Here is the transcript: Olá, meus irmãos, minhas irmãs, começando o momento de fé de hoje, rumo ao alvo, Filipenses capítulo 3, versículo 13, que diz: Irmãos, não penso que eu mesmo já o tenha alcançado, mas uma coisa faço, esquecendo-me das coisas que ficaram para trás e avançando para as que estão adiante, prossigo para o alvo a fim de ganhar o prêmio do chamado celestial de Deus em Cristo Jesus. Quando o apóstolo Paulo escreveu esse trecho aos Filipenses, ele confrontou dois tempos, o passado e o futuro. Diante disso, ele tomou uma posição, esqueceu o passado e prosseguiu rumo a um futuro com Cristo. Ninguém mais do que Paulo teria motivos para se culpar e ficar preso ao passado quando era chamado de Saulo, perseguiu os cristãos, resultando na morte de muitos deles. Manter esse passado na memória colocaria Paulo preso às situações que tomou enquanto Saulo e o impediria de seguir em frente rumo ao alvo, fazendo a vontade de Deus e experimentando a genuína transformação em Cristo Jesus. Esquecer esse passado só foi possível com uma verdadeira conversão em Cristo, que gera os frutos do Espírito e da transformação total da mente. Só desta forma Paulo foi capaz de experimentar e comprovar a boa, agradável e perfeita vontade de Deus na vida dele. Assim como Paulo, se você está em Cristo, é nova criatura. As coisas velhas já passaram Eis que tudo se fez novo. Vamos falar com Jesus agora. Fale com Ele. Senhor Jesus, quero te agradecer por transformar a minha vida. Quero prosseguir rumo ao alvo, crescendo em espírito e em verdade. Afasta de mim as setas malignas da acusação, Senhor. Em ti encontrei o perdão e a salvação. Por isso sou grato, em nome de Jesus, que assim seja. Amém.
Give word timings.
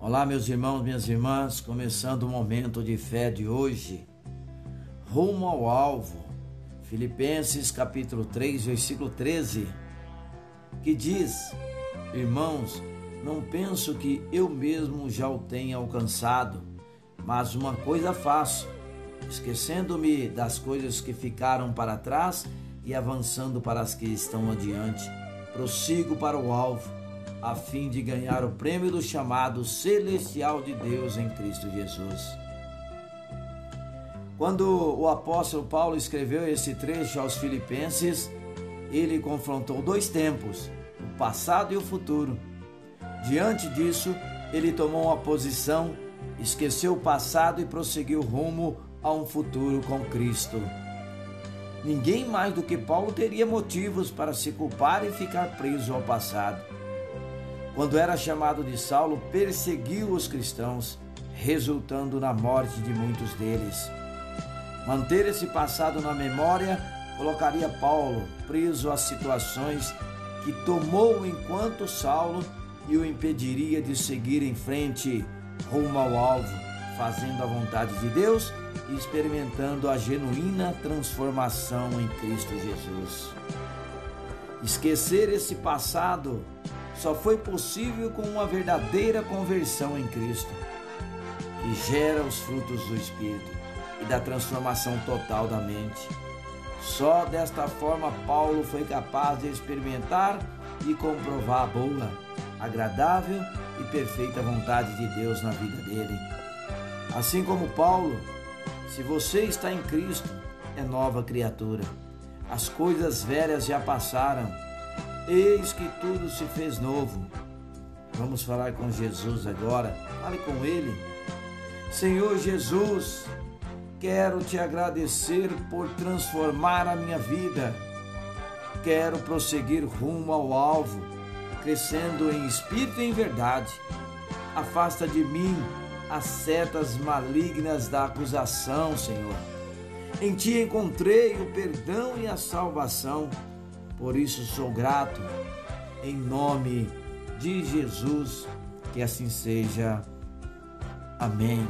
Olá, 0.00 0.24
meus 0.24 0.48
irmãos, 0.48 0.80
minhas 0.80 1.08
irmãs, 1.08 1.60
começando 1.60 2.22
o 2.22 2.28
momento 2.28 2.84
de 2.84 2.96
fé 2.96 3.32
de 3.32 3.48
hoje, 3.48 4.06
rumo 5.10 5.44
ao 5.44 5.68
alvo, 5.68 6.24
Filipenses 6.84 7.72
capítulo 7.72 8.24
3, 8.24 8.66
versículo 8.66 9.10
13, 9.10 9.66
que 10.84 10.94
diz: 10.94 11.52
Irmãos, 12.14 12.80
não 13.24 13.42
penso 13.42 13.92
que 13.96 14.22
eu 14.30 14.48
mesmo 14.48 15.10
já 15.10 15.28
o 15.28 15.40
tenha 15.40 15.76
alcançado, 15.76 16.62
mas 17.24 17.56
uma 17.56 17.74
coisa 17.74 18.12
faço, 18.12 18.68
esquecendo-me 19.28 20.28
das 20.28 20.60
coisas 20.60 21.00
que 21.00 21.12
ficaram 21.12 21.72
para 21.72 21.96
trás 21.96 22.46
e 22.84 22.94
avançando 22.94 23.60
para 23.60 23.80
as 23.80 23.96
que 23.96 24.06
estão 24.06 24.48
adiante, 24.48 25.02
prossigo 25.52 26.14
para 26.14 26.38
o 26.38 26.52
alvo 26.52 26.88
a 27.40 27.54
fim 27.54 27.88
de 27.88 28.02
ganhar 28.02 28.44
o 28.44 28.50
prêmio 28.50 28.90
do 28.90 29.00
chamado 29.00 29.64
celestial 29.64 30.60
de 30.62 30.74
Deus 30.74 31.16
em 31.16 31.28
Cristo 31.30 31.70
Jesus. 31.70 32.36
Quando 34.36 34.62
o 34.98 35.08
apóstolo 35.08 35.64
Paulo 35.64 35.96
escreveu 35.96 36.48
esse 36.48 36.74
trecho 36.74 37.18
aos 37.20 37.36
Filipenses, 37.36 38.30
ele 38.90 39.18
confrontou 39.18 39.82
dois 39.82 40.08
tempos, 40.08 40.70
o 41.00 41.18
passado 41.18 41.74
e 41.74 41.76
o 41.76 41.80
futuro. 41.80 42.38
Diante 43.28 43.68
disso, 43.70 44.14
ele 44.52 44.72
tomou 44.72 45.06
uma 45.06 45.16
posição, 45.16 45.96
esqueceu 46.40 46.94
o 46.94 47.00
passado 47.00 47.60
e 47.60 47.66
prosseguiu 47.66 48.20
rumo 48.20 48.76
a 49.02 49.12
um 49.12 49.26
futuro 49.26 49.80
com 49.82 50.04
Cristo. 50.04 50.60
Ninguém 51.84 52.24
mais 52.24 52.52
do 52.52 52.62
que 52.62 52.76
Paulo 52.76 53.12
teria 53.12 53.46
motivos 53.46 54.10
para 54.10 54.32
se 54.32 54.52
culpar 54.52 55.04
e 55.04 55.12
ficar 55.12 55.56
preso 55.56 55.94
ao 55.94 56.02
passado 56.02 56.60
quando 57.78 57.96
era 57.96 58.16
chamado 58.16 58.64
de 58.64 58.76
Saulo, 58.76 59.22
perseguiu 59.30 60.08
os 60.10 60.26
cristãos, 60.26 60.98
resultando 61.32 62.18
na 62.18 62.32
morte 62.32 62.80
de 62.80 62.90
muitos 62.92 63.32
deles. 63.34 63.88
Manter 64.84 65.26
esse 65.26 65.46
passado 65.46 66.00
na 66.00 66.12
memória 66.12 66.82
colocaria 67.16 67.68
Paulo 67.68 68.26
preso 68.48 68.90
às 68.90 69.02
situações 69.02 69.94
que 70.44 70.50
tomou 70.64 71.24
enquanto 71.24 71.86
Saulo 71.86 72.44
e 72.88 72.96
o 72.96 73.06
impediria 73.06 73.80
de 73.80 73.94
seguir 73.94 74.42
em 74.42 74.56
frente 74.56 75.24
rumo 75.70 76.00
ao 76.00 76.16
alvo, 76.16 76.48
fazendo 76.96 77.40
a 77.44 77.46
vontade 77.46 77.96
de 78.00 78.08
Deus 78.08 78.52
e 78.88 78.94
experimentando 78.96 79.88
a 79.88 79.96
genuína 79.96 80.74
transformação 80.82 81.88
em 82.00 82.08
Cristo 82.18 82.54
Jesus. 82.54 83.30
Esquecer 84.64 85.28
esse 85.28 85.54
passado 85.54 86.44
só 86.98 87.14
foi 87.14 87.36
possível 87.36 88.10
com 88.10 88.22
uma 88.22 88.46
verdadeira 88.46 89.22
conversão 89.22 89.96
em 89.96 90.06
Cristo, 90.08 90.50
que 91.62 91.74
gera 91.90 92.22
os 92.22 92.40
frutos 92.40 92.84
do 92.86 92.96
Espírito 92.96 93.50
e 94.00 94.04
da 94.04 94.18
transformação 94.18 94.98
total 95.06 95.46
da 95.46 95.58
mente. 95.58 96.08
Só 96.82 97.24
desta 97.24 97.68
forma 97.68 98.12
Paulo 98.26 98.64
foi 98.64 98.84
capaz 98.84 99.40
de 99.40 99.48
experimentar 99.48 100.38
e 100.86 100.94
comprovar 100.94 101.64
a 101.64 101.66
boa, 101.66 102.10
agradável 102.58 103.42
e 103.80 103.84
perfeita 103.84 104.42
vontade 104.42 104.96
de 104.96 105.20
Deus 105.20 105.42
na 105.42 105.50
vida 105.50 105.82
dele. 105.82 106.18
Assim 107.14 107.44
como 107.44 107.68
Paulo, 107.70 108.18
se 108.88 109.02
você 109.02 109.42
está 109.42 109.72
em 109.72 109.82
Cristo, 109.82 110.28
é 110.76 110.82
nova 110.82 111.22
criatura. 111.22 111.82
As 112.50 112.68
coisas 112.68 113.22
velhas 113.22 113.66
já 113.66 113.78
passaram 113.78 114.50
Eis 115.28 115.74
que 115.74 115.86
tudo 116.00 116.30
se 116.30 116.44
fez 116.46 116.78
novo. 116.78 117.26
Vamos 118.14 118.42
falar 118.42 118.72
com 118.72 118.90
Jesus 118.90 119.46
agora. 119.46 119.94
Fale 120.22 120.38
com 120.38 120.64
Ele. 120.64 120.98
Senhor 121.92 122.38
Jesus, 122.38 123.26
quero 124.00 124.42
te 124.42 124.58
agradecer 124.58 125.50
por 125.68 125.86
transformar 125.90 126.88
a 126.88 126.96
minha 126.96 127.18
vida. 127.18 127.74
Quero 128.82 129.18
prosseguir 129.18 129.84
rumo 129.84 130.32
ao 130.32 130.50
alvo, 130.54 130.98
crescendo 131.62 132.32
em 132.32 132.46
espírito 132.46 132.98
e 132.98 133.10
em 133.10 133.12
verdade. 133.12 133.72
Afasta 134.56 135.06
de 135.06 135.22
mim 135.22 135.54
as 136.08 136.24
setas 136.24 136.96
malignas 136.96 137.86
da 137.86 138.06
acusação, 138.06 138.96
Senhor. 138.96 139.36
Em 140.22 140.34
ti 140.34 140.62
encontrei 140.62 141.34
o 141.34 141.52
perdão 141.52 142.14
e 142.16 142.26
a 142.26 142.36
salvação. 142.38 143.28
Por 143.98 144.16
isso 144.16 144.44
sou 144.46 144.70
grato, 144.70 145.20
em 146.04 146.14
nome 146.14 146.88
de 147.40 147.64
Jesus, 147.64 148.46
que 148.92 149.02
assim 149.02 149.28
seja. 149.28 150.00
Amém. 151.18 151.66